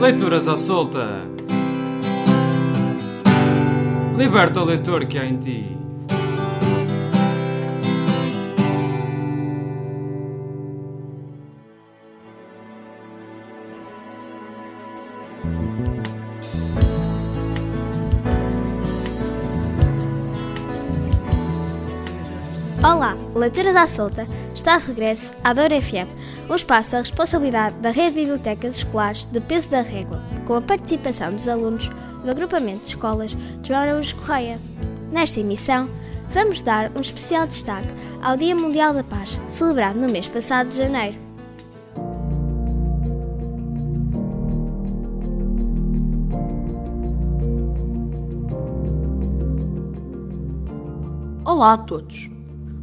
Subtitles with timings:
[0.00, 1.28] Leituras à solta.
[4.16, 5.79] Liberta o leitor que há em ti.
[23.40, 26.06] Leituras à Solta está de regresso à Doura FM,
[26.50, 30.60] um espaço da responsabilidade da Rede de Bibliotecas Escolares de Peso da Régua, com a
[30.60, 31.88] participação dos alunos
[32.22, 34.58] do agrupamento de escolas de Araújo Correia.
[35.10, 35.88] Nesta emissão,
[36.28, 37.88] vamos dar um especial destaque
[38.20, 41.16] ao Dia Mundial da Paz, celebrado no mês passado de janeiro.
[51.42, 52.39] Olá a todos!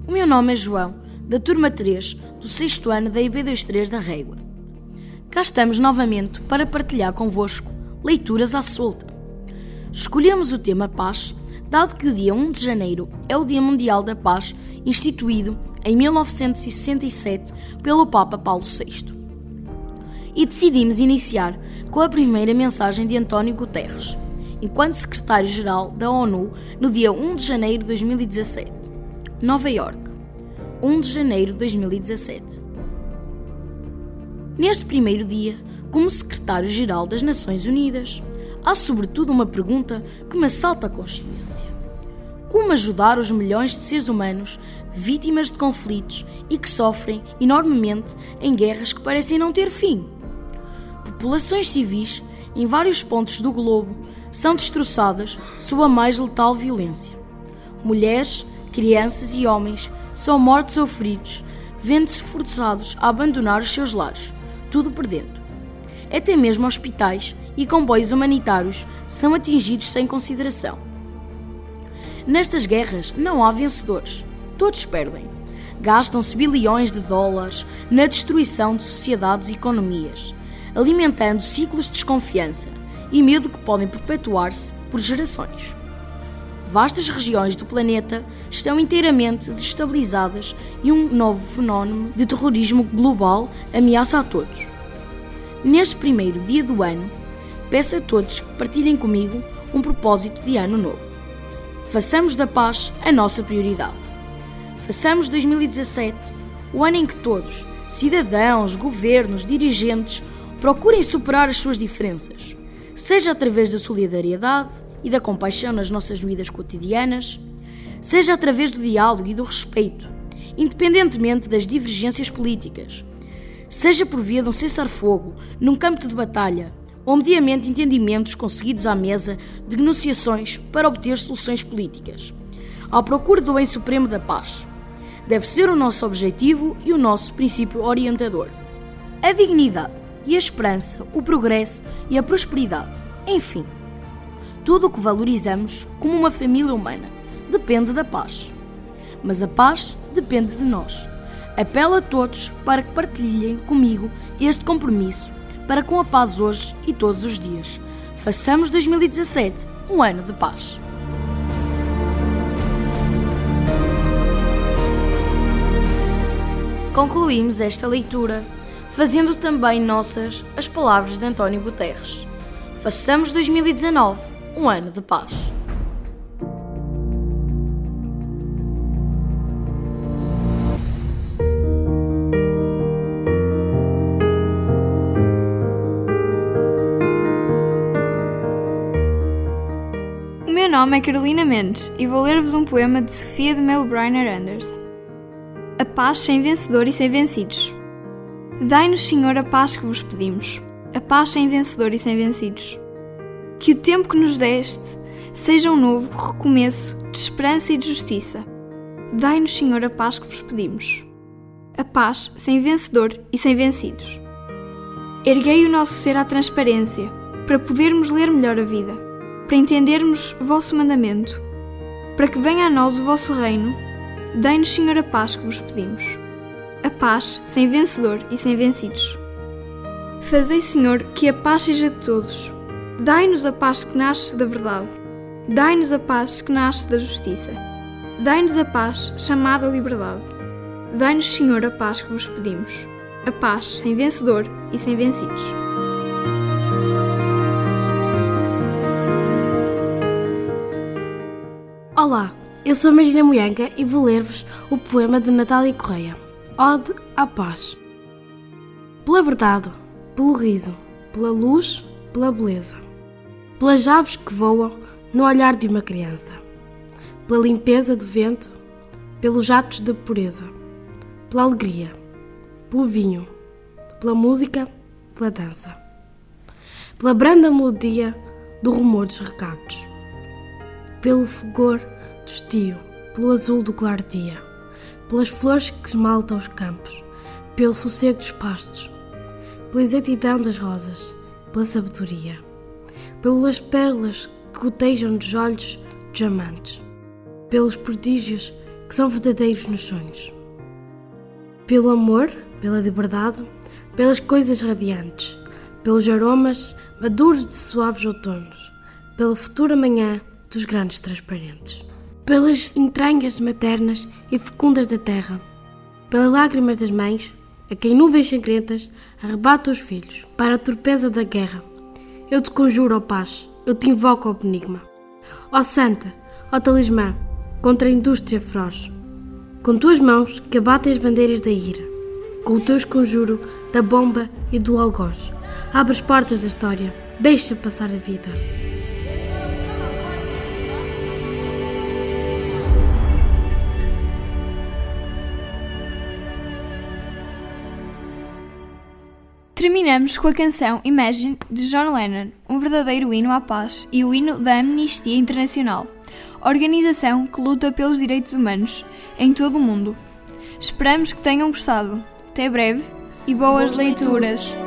[0.07, 0.95] O meu nome é João,
[1.27, 4.38] da turma 3 do 6 ano da IB23 da Régua.
[5.30, 7.70] Cá estamos novamente para partilhar convosco
[8.02, 9.05] leituras à solta.
[9.91, 11.36] Escolhemos o tema Paz,
[11.69, 14.55] dado que o dia 1 de janeiro é o Dia Mundial da Paz,
[14.86, 17.52] instituído em 1967
[17.83, 19.14] pelo Papa Paulo VI.
[20.33, 21.59] E decidimos iniciar
[21.92, 24.16] com a primeira mensagem de António Guterres,
[24.61, 28.86] enquanto secretário-geral da ONU no dia 1 de janeiro de 2017.
[29.39, 29.99] Nova York,
[30.81, 32.59] 1 de janeiro de 2017.
[34.57, 35.55] Neste primeiro dia,
[35.91, 38.23] como secretário-geral das Nações Unidas,
[38.65, 41.67] há sobretudo uma pergunta que me assalta a consciência:
[42.49, 44.59] como ajudar os milhões de seres humanos
[44.95, 50.03] vítimas de conflitos e que sofrem enormemente em guerras que parecem não ter fim?
[51.05, 52.23] Populações civis
[52.55, 53.95] em vários pontos do globo
[54.31, 57.15] são destroçadas sob a mais letal violência.
[57.83, 58.43] Mulheres,
[58.78, 61.44] crianças e homens são mortos ou feridos,
[61.81, 64.31] vendo-se forçados a abandonar os seus lares,
[64.70, 65.42] tudo perdendo.
[66.16, 70.78] Até mesmo hospitais e comboios humanitários são atingidos sem consideração.
[72.28, 74.23] Nestas guerras não há vencedores,
[74.60, 75.26] todos perdem.
[75.82, 80.36] Gastam-se bilhões de dólares na destruição de sociedades e economias,
[80.76, 82.70] alimentando ciclos de desconfiança
[83.11, 85.76] e medo que podem perpetuar-se por gerações
[86.72, 94.20] vastas regiões do planeta estão inteiramente destabilizadas e um novo fenómeno de terrorismo global ameaça
[94.20, 94.67] a todos.
[95.64, 97.10] Neste primeiro dia do ano,
[97.70, 99.42] peço a todos que partilhem comigo
[99.73, 101.00] um propósito de ano novo.
[101.92, 103.95] Façamos da paz a nossa prioridade.
[104.86, 106.16] Façamos 2017
[106.73, 110.22] o ano em que todos, cidadãos, governos, dirigentes,
[110.60, 112.56] procurem superar as suas diferenças,
[112.95, 114.70] seja através da solidariedade,
[115.03, 117.39] e da compaixão nas nossas vidas cotidianas,
[118.02, 120.08] seja através do diálogo e do respeito,
[120.58, 123.03] independentemente das divergências políticas,
[123.69, 126.73] seja por via de um cessar-fogo num campo de batalha
[127.05, 129.38] ou mediamente entendimentos conseguidos à mesa
[129.68, 132.33] de negociações para obter soluções políticas,
[132.91, 134.68] à procura do bem supremo da paz.
[135.27, 138.47] Deve ser o nosso objetivo e o nosso princípio orientador.
[139.21, 139.94] A dignidade
[140.25, 142.91] e a esperança, o progresso e a prosperidade,
[143.25, 143.65] enfim,
[144.68, 147.07] tudo o que valorizamos como uma família humana
[147.50, 148.54] depende da paz.
[149.24, 151.07] Mas a paz depende de nós.
[151.56, 154.12] Apelo a todos para que partilhem comigo
[154.42, 155.31] este compromisso
[155.69, 157.80] para com a paz hoje e todos os dias.
[158.18, 160.77] Façamos 2017 um ano de paz.
[166.94, 168.44] Concluímos esta leitura
[168.92, 172.27] fazendo também nossas as palavras de António Guterres.
[172.83, 175.31] Façamos 2019 um ano de paz.
[190.48, 194.39] O meu nome é Carolina Mendes e vou ler-vos um poema de Sofia de Melbriner
[194.39, 194.75] Anderson.
[195.78, 197.72] A paz sem vencedor e sem vencidos.
[198.60, 200.60] Dai-nos, Senhor, a paz que vos pedimos,
[200.95, 202.80] a paz sem vencedor e sem vencidos.
[203.59, 204.98] Que o tempo que nos deste
[205.33, 208.45] seja um novo recomeço de esperança e de justiça.
[209.13, 211.04] Dai-nos, Senhor, a paz que vos pedimos.
[211.77, 214.19] A paz sem vencedor e sem vencidos.
[215.25, 217.09] Erguei o nosso ser à transparência,
[217.45, 218.94] para podermos ler melhor a vida,
[219.48, 221.42] para entendermos vosso mandamento,
[222.15, 223.75] para que venha a nós o vosso reino.
[224.36, 226.03] Dai-nos, Senhor, a paz que vos pedimos.
[226.83, 229.18] A paz sem vencedor e sem vencidos.
[230.21, 232.51] Fazei, Senhor, que a paz seja de todos,
[232.99, 234.88] Dai-nos a paz que nasce da verdade.
[235.49, 237.51] Dai-nos a paz que nasce da justiça.
[238.23, 240.23] Dai-nos a paz chamada liberdade.
[240.97, 242.88] Dai-nos, Senhor, a paz que vos pedimos.
[243.27, 245.44] A paz sem vencedor e sem vencidos.
[251.95, 252.33] Olá,
[252.65, 256.17] eu sou Marina Moianca e vou ler-vos o poema de Natália Correia,
[256.57, 257.77] Ode à Paz.
[259.05, 259.71] Pela verdade,
[260.15, 260.73] pelo riso,
[261.13, 262.87] pela luz, pela beleza
[263.59, 264.77] pelas aves que voam
[265.13, 266.33] no olhar de uma criança,
[267.27, 268.51] pela limpeza do vento,
[269.21, 270.45] pelos atos de pureza,
[271.30, 271.94] pela alegria,
[272.69, 273.27] pelo vinho,
[274.00, 274.68] pela música,
[275.15, 275.75] pela dança,
[276.98, 278.15] pela branda melodia
[278.62, 279.88] do rumor dos recados
[281.01, 282.77] pelo fulgor do estio,
[283.15, 284.42] pelo azul do claro dia,
[285.07, 287.03] pelas flores que esmaltam os campos,
[287.56, 288.92] pelo sossego dos pastos,
[289.71, 291.15] pela exatidão das rosas,
[291.53, 292.38] pela sabedoria,
[293.21, 295.79] pelas pérolas que gotejam dos olhos
[296.11, 296.81] dos amantes,
[297.49, 298.53] pelos prodígios
[298.87, 300.33] que são verdadeiros nos sonhos,
[301.65, 302.31] pelo amor,
[302.61, 303.45] pela liberdade,
[303.95, 305.37] pelas coisas radiantes,
[305.83, 308.71] pelos aromas maduros de suaves outonos,
[309.17, 310.21] pela futura manhã
[310.51, 311.83] dos grandes transparentes.
[312.25, 315.39] Pelas entranhas maternas e fecundas da terra,
[316.09, 317.33] pelas lágrimas das mães,
[317.71, 318.91] a quem nuvens sangrentas
[319.23, 321.63] arrebata os filhos, para a torpeza da guerra.
[322.29, 324.81] Eu te conjuro, ó paz, eu te invoco, ó benigma.
[325.50, 326.13] Ó santa,
[326.51, 327.15] ó talismã,
[327.62, 328.91] contra a indústria feroz.
[329.63, 331.83] Com tuas mãos que abatem as bandeiras da ira,
[332.44, 333.39] com o teu conjuro
[333.71, 335.18] da bomba e do algoz.
[335.74, 338.27] Abre as portas da história, deixa passar a vida.
[349.57, 354.13] Terminamos com a canção Imagine de John Lennon, um verdadeiro hino à paz e o
[354.13, 355.88] hino da Amnistia Internacional,
[356.44, 358.86] organização que luta pelos direitos humanos
[359.18, 359.98] em todo o mundo.
[360.59, 362.04] Esperamos que tenham gostado.
[362.30, 362.83] Até breve
[363.25, 364.51] e boas, boas leituras.
[364.51, 364.66] Imagina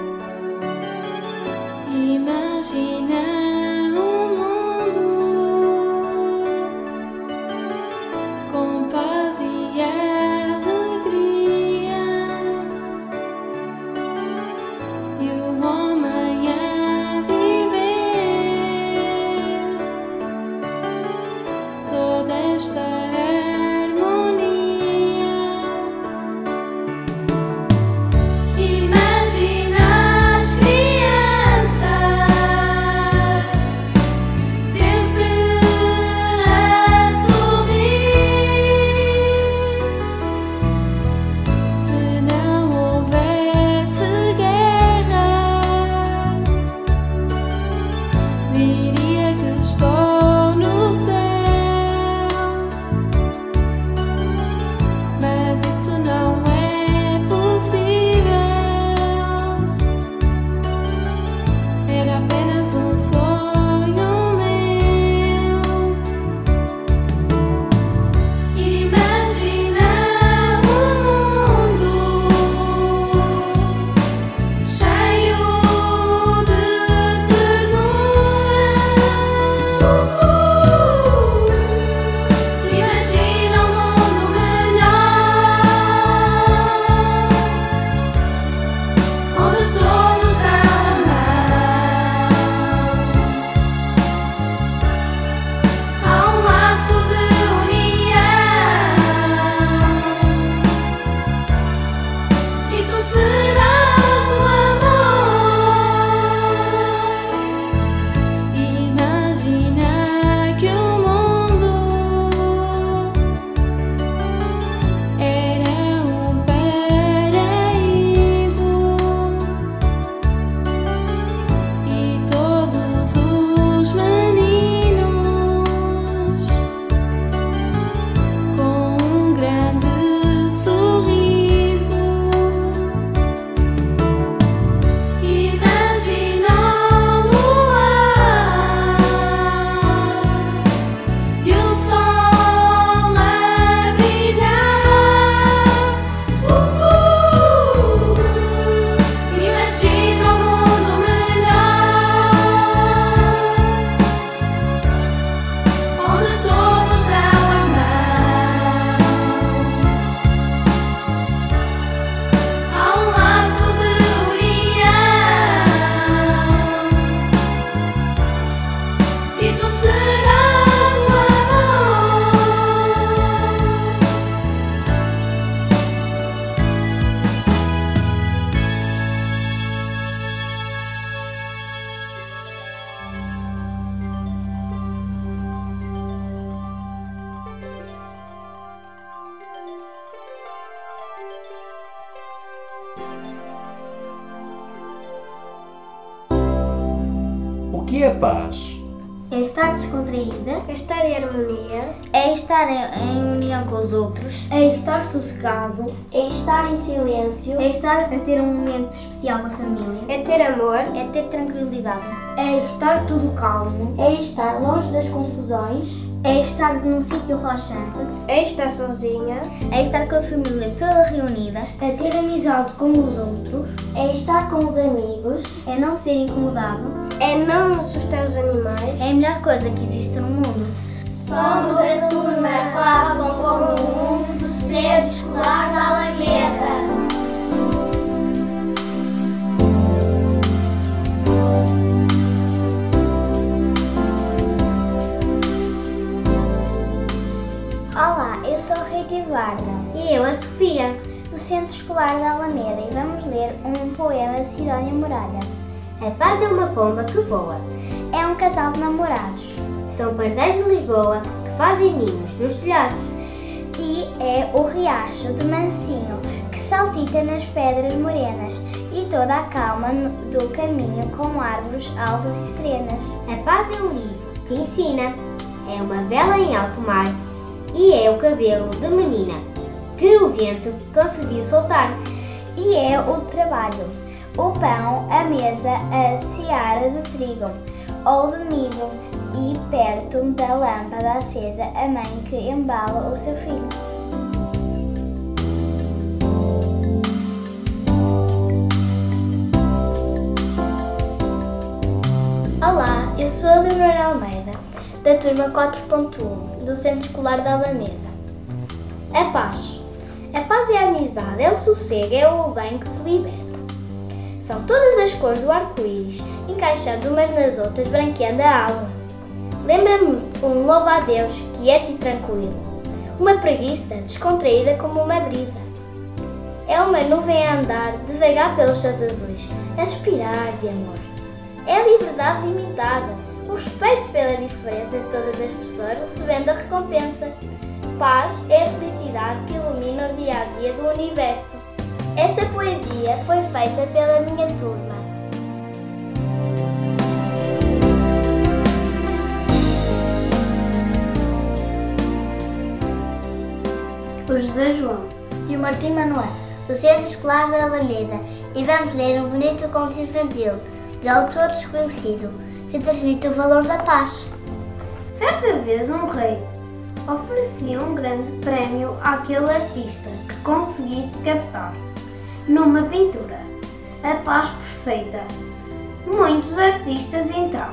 [198.21, 198.79] paz?
[199.33, 204.67] É estar descontraída, É estar em harmonia, é estar em, união com os outros, é
[204.67, 209.51] estar sossegado, é estar em silêncio, é estar a ter um momento especial com a
[209.51, 212.05] família, é ter amor, é ter tranquilidade,
[212.37, 218.43] é estar tudo calmo, é estar longe das confusões, é estar num sítio relaxante, é
[218.43, 221.30] estar sozinha, é estar com a família toda reunida,
[221.81, 227.09] é ter amizade com os outros, é estar com os amigos, é não ser incomodado,
[227.19, 230.67] é não assustar os animais, é a melhor coisa que existe no mundo.
[231.31, 236.91] Somos a turma 4.1 do Centro Escolar da Alameda.
[247.95, 249.63] Olá, eu sou a Rita Eduarda
[249.95, 251.10] E eu, a Sofia.
[251.51, 255.41] Centro Escolar da Alameda e vamos ler um poema de Sidónia Muralha.
[256.01, 257.61] A paz é uma pomba que voa.
[258.13, 259.57] É um casal de namorados
[259.89, 263.01] São pardais de Lisboa que fazem ninhos nos telhados.
[263.81, 266.21] e é o riacho de Mansinho
[266.53, 268.55] que saltita nas pedras morenas
[268.93, 269.89] e toda a calma
[270.31, 273.03] do caminho com árvores altas e serenas.
[273.27, 275.13] A paz é um livro que ensina.
[275.69, 277.07] É uma vela em alto mar.
[277.75, 279.51] E é o cabelo de menina
[280.01, 281.95] que o vento conseguiu soltar.
[282.57, 283.85] E é o trabalho,
[284.33, 287.51] o pão, a mesa, a seara de trigo
[288.07, 288.91] ou de milho
[289.37, 293.69] e perto da lâmpada acesa a mãe que embala o seu filho.
[302.63, 304.53] Olá, eu sou a Leonora Almeida,
[305.05, 308.11] da turma 4.1 do Centro Escolar da Alameda.
[309.13, 309.80] A paz.
[310.33, 313.41] A paz é a amizade, é o sossego, é o bem que se liberta.
[314.41, 318.91] São todas as cores do arco-íris, encaixando umas nas outras, branqueando a alma.
[319.65, 322.55] Lembra-me um louvo a Deus, quieto e tranquilo.
[323.19, 325.61] Uma preguiça, descontraída como uma brisa.
[326.69, 330.99] É uma nuvem a andar devagar pelos céus azuis, a respirar de amor.
[331.67, 333.15] É a liberdade limitada,
[333.49, 337.50] o respeito pela diferença de todas as pessoas recebendo a recompensa.
[338.01, 341.59] Paz é a felicidade que ilumina o dia a dia do universo.
[342.17, 344.95] Esta poesia foi feita pela minha turma.
[354.27, 355.07] O José João
[355.51, 356.25] e o Martim Manuel.
[356.67, 358.19] do Centro Escolar da Alameda
[358.57, 360.55] e vamos ler um bonito conto infantil
[361.03, 362.33] de autor desconhecido
[362.71, 364.27] que transmite o valor da paz.
[365.11, 366.39] Certa vez um rei
[367.09, 371.75] oferecia um grande prémio àquele artista que conseguisse captar
[372.49, 373.39] numa pintura
[374.03, 375.21] a paz perfeita.
[376.07, 377.69] Muitos artistas então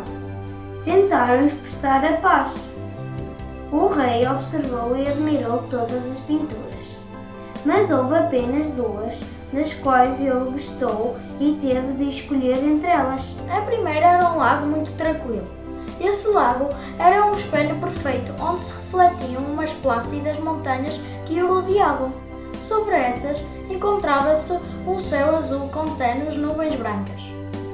[0.84, 2.52] tentaram expressar a paz.
[3.72, 6.86] O rei observou e admirou todas as pinturas,
[7.66, 9.20] mas houve apenas duas
[9.52, 13.36] das quais ele gostou e teve de escolher entre elas.
[13.50, 15.57] A primeira era um lago muito tranquilo.
[16.00, 22.12] Esse lago era um espelho perfeito onde se refletiam umas plácidas montanhas que o rodeavam.
[22.62, 27.22] Sobre essas encontrava-se um céu azul com tênues nuvens brancas.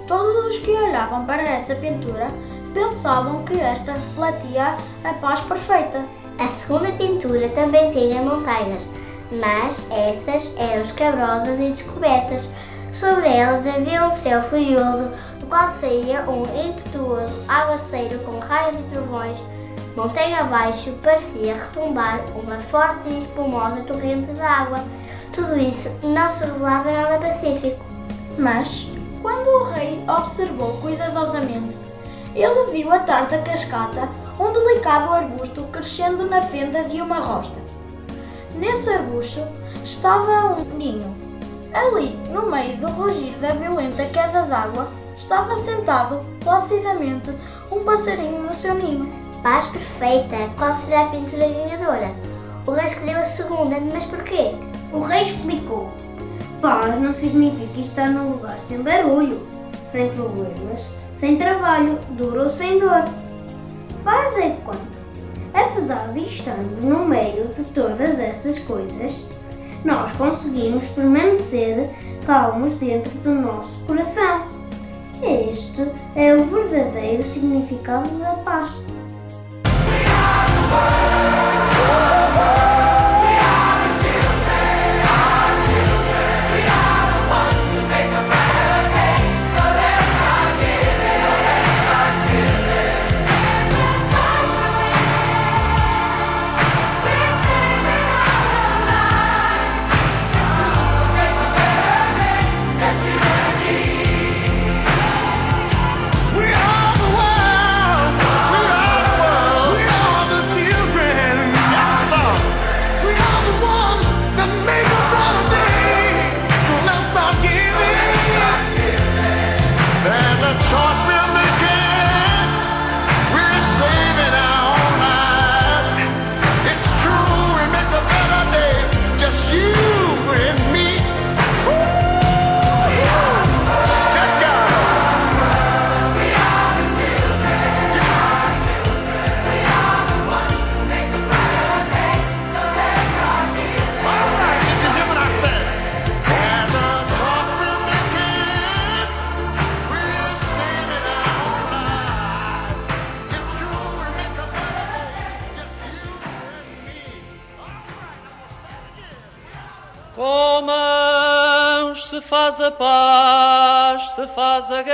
[0.08, 2.28] Todos os que olhavam para essa pintura
[2.74, 6.04] pensavam que esta refletia a paz perfeita.
[6.40, 8.90] A segunda pintura também tinha montanhas,
[9.32, 12.50] mas essas eram escabrosas e descobertas.
[12.92, 15.12] Sobre elas havia um céu furioso,
[15.58, 19.42] saía um impetuoso aguaceiro com raios e trovões.
[19.96, 24.84] Montanha abaixo parecia retumbar uma forte e espumosa torrente de água.
[25.32, 27.86] Tudo isso não se revelava nada pacífico.
[28.38, 28.88] Mas,
[29.22, 31.78] quando o rei observou cuidadosamente,
[32.34, 37.60] ele viu a tarta cascata um delicado arbusto crescendo na fenda de uma rosta.
[38.56, 39.42] Nesse arbusto
[39.84, 41.16] estava um ninho.
[41.72, 47.32] Ali, no meio do rugir da violenta queda d'água, estava sentado placidamente
[47.72, 49.12] um passarinho no seu ninho.
[49.42, 52.12] Paz perfeita, qual será a pintura ganhadora?
[52.66, 54.56] O rei escolheu a segunda, mas porquê?
[54.94, 55.92] O rei explicou:
[56.62, 59.46] Paz não significa estar num lugar sem barulho,
[59.86, 60.80] sem problemas,
[61.14, 63.04] sem trabalho, duro ou sem dor.
[64.04, 64.88] Paz é quando,
[65.54, 69.26] apesar de estarmos no meio de todas essas coisas,
[69.84, 71.90] nós conseguimos permanecer
[72.26, 74.53] calmos dentro do nosso coração.
[75.26, 78.84] Este é o verdadeiro significado da paz.
[162.44, 164.94] Faz a paz, se faz a guerra.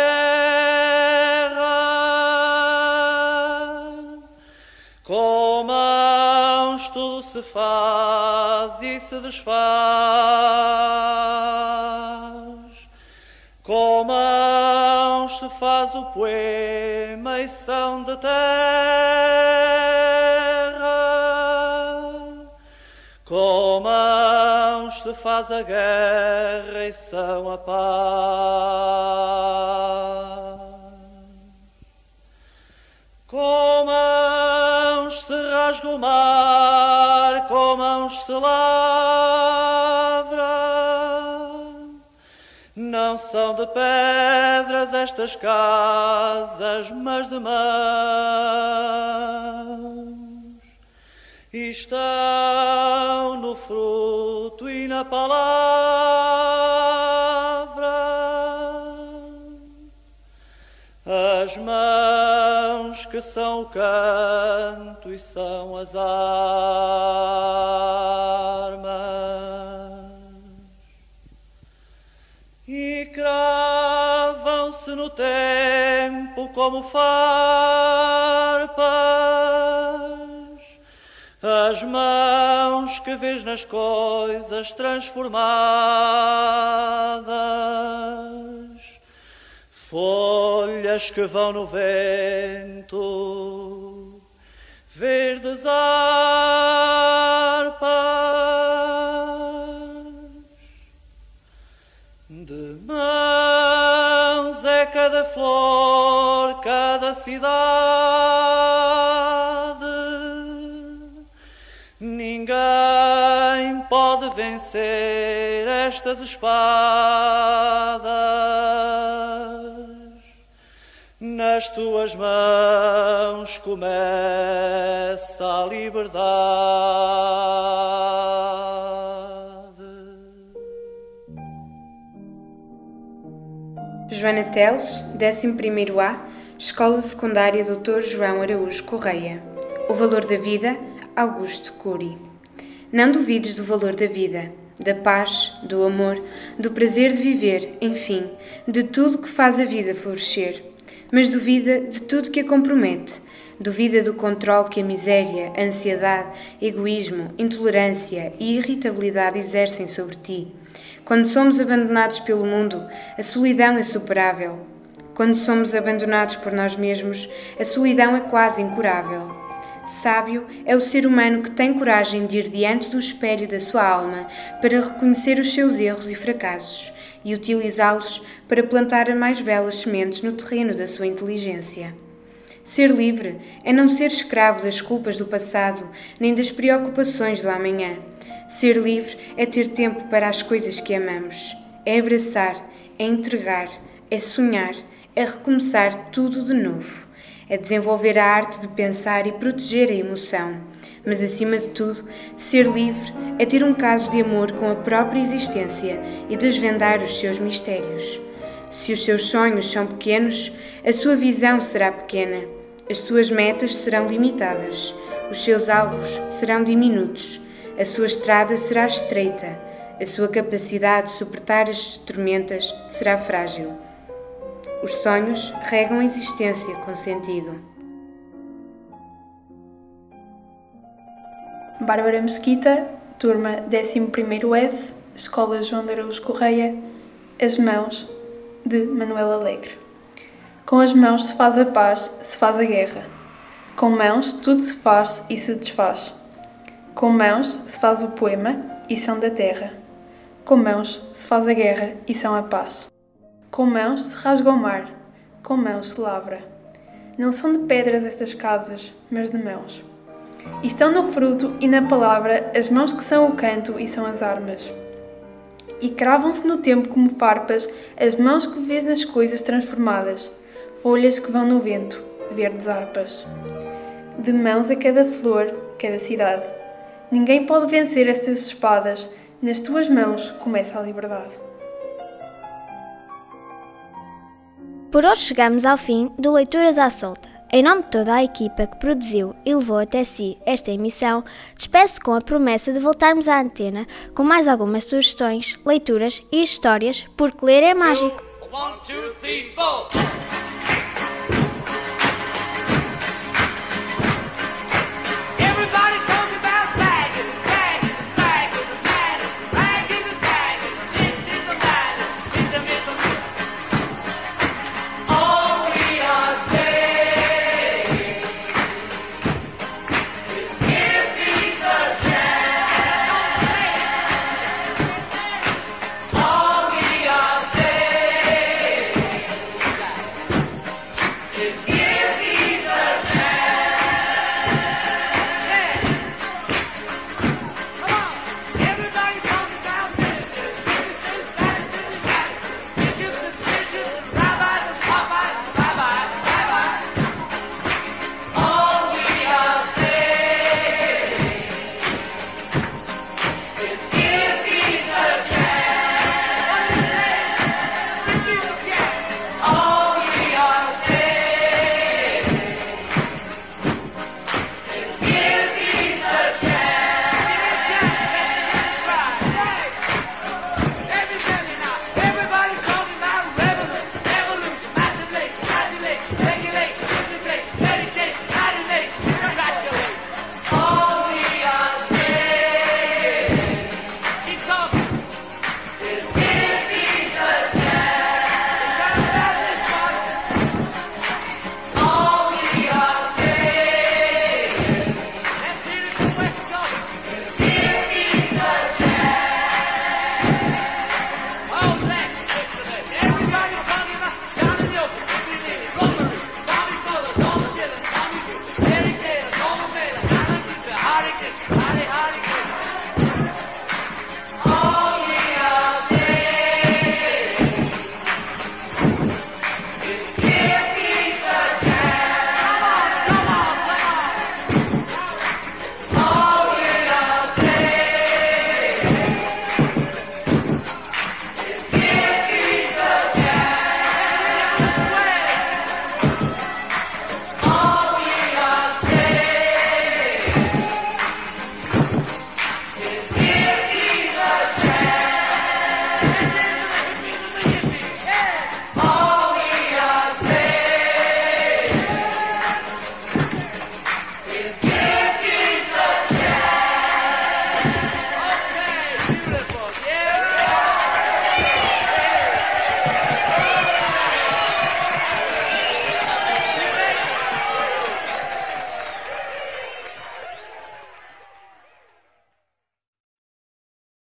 [5.04, 9.50] Com mãos tudo se faz e se desfaz.
[13.64, 19.69] Com mãos se faz o poema e são de terra.
[25.10, 27.80] Se faz a guerra e são a paz.
[33.28, 38.50] Com mãos se rasga o mar, com mãos se lavra.
[42.76, 47.60] Não são de pedras estas casas, mas de mãos.
[51.52, 54.59] E estão no fruto
[54.90, 55.30] e na palavra.
[61.06, 66.10] As mãos que são o canto e são as armas.
[72.68, 77.10] E cravam-se no tempo como farpas.
[81.42, 86.20] As mãos que vês nas coisas transformadas
[89.90, 93.02] folhas que vão no vento,
[94.88, 95.80] verdes harpas.
[102.30, 108.69] De mãos é cada flor, cada cidade.
[114.40, 116.50] Vencer estas espadas.
[121.20, 123.84] Nas tuas mãos começa
[125.44, 126.20] a liberdade.
[134.10, 136.26] Joana Teles, 11º A,
[136.58, 138.04] Escola Secundária Dr.
[138.04, 139.44] João Araújo Correia.
[139.90, 140.78] O valor da vida,
[141.14, 142.29] Augusto Cury.
[142.92, 146.20] Não duvides do valor da vida, da paz, do amor,
[146.58, 148.28] do prazer de viver, enfim,
[148.68, 150.64] de tudo que faz a vida florescer.
[151.12, 153.22] Mas duvida de tudo que a compromete.
[153.60, 160.48] Duvida do controle que a miséria, a ansiedade, egoísmo, intolerância e irritabilidade exercem sobre ti.
[161.06, 164.66] Quando somos abandonados pelo mundo, a solidão é superável.
[165.14, 169.39] Quando somos abandonados por nós mesmos, a solidão é quase incurável.
[169.90, 173.84] Sábio é o ser humano que tem coragem de ir diante do espelho da sua
[173.84, 174.28] alma
[174.62, 176.94] para reconhecer os seus erros e fracassos
[177.26, 181.96] e utilizá-los para plantar mais belas sementes no terreno da sua inteligência.
[182.64, 187.98] Ser livre é não ser escravo das culpas do passado nem das preocupações do amanhã.
[188.48, 191.58] Ser livre é ter tempo para as coisas que amamos.
[191.84, 192.64] É abraçar,
[193.00, 193.68] é entregar,
[194.12, 194.76] é sonhar,
[195.16, 197.09] é recomeçar tudo de novo.
[197.50, 200.58] É desenvolver a arte de pensar e proteger a emoção.
[201.04, 202.06] Mas, acima de tudo,
[202.38, 207.18] ser livre é ter um caso de amor com a própria existência e desvendar os
[207.18, 208.20] seus mistérios.
[208.70, 210.52] Se os seus sonhos são pequenos,
[210.86, 212.46] a sua visão será pequena,
[212.88, 214.94] as suas metas serão limitadas,
[215.32, 217.42] os seus alvos serão diminutos,
[217.80, 219.60] a sua estrada será estreita,
[220.00, 223.89] a sua capacidade de suportar as tormentas será frágil.
[224.82, 227.52] Os sonhos regam a existência com sentido.
[231.82, 232.90] Bárbara Mesquita,
[233.20, 236.82] turma 11º F, Escola João de Araújo Correia,
[237.42, 238.08] As Mãos,
[238.66, 239.78] de Manuel Alegre.
[240.66, 243.06] Com as mãos se faz a paz, se faz a guerra.
[243.76, 246.14] Com mãos tudo se faz e se desfaz.
[246.96, 249.74] Com mãos se faz o poema e são da terra.
[250.46, 252.88] Com mãos se faz a guerra e são a paz.
[253.52, 254.88] Com mãos se rasga o mar,
[255.42, 256.40] com mãos se lavra.
[257.18, 259.84] Não são de pedras estas casas, mas de mãos.
[260.64, 264.22] Estão no fruto e na palavra as mãos que são o canto e são as
[264.22, 264.72] armas.
[265.82, 267.68] E cravam-se no tempo como farpas
[268.00, 270.32] as mãos que vês nas coisas transformadas,
[270.84, 272.00] folhas que vão no vento,
[272.32, 273.26] verdes harpas.
[274.20, 276.48] De mãos a cada flor, cada cidade.
[277.12, 279.10] Ninguém pode vencer estas espadas,
[279.42, 281.49] nas tuas mãos começa a liberdade.
[284.92, 287.30] Por hoje chegamos ao fim do Leituras à Solta.
[287.52, 291.24] Em nome de toda a equipa que produziu e levou até si esta emissão,
[291.56, 297.06] despeço com a promessa de voltarmos à antena com mais algumas sugestões, leituras e histórias,
[297.16, 298.24] porque ler é mágico.
[298.52, 299.54] One, two, three.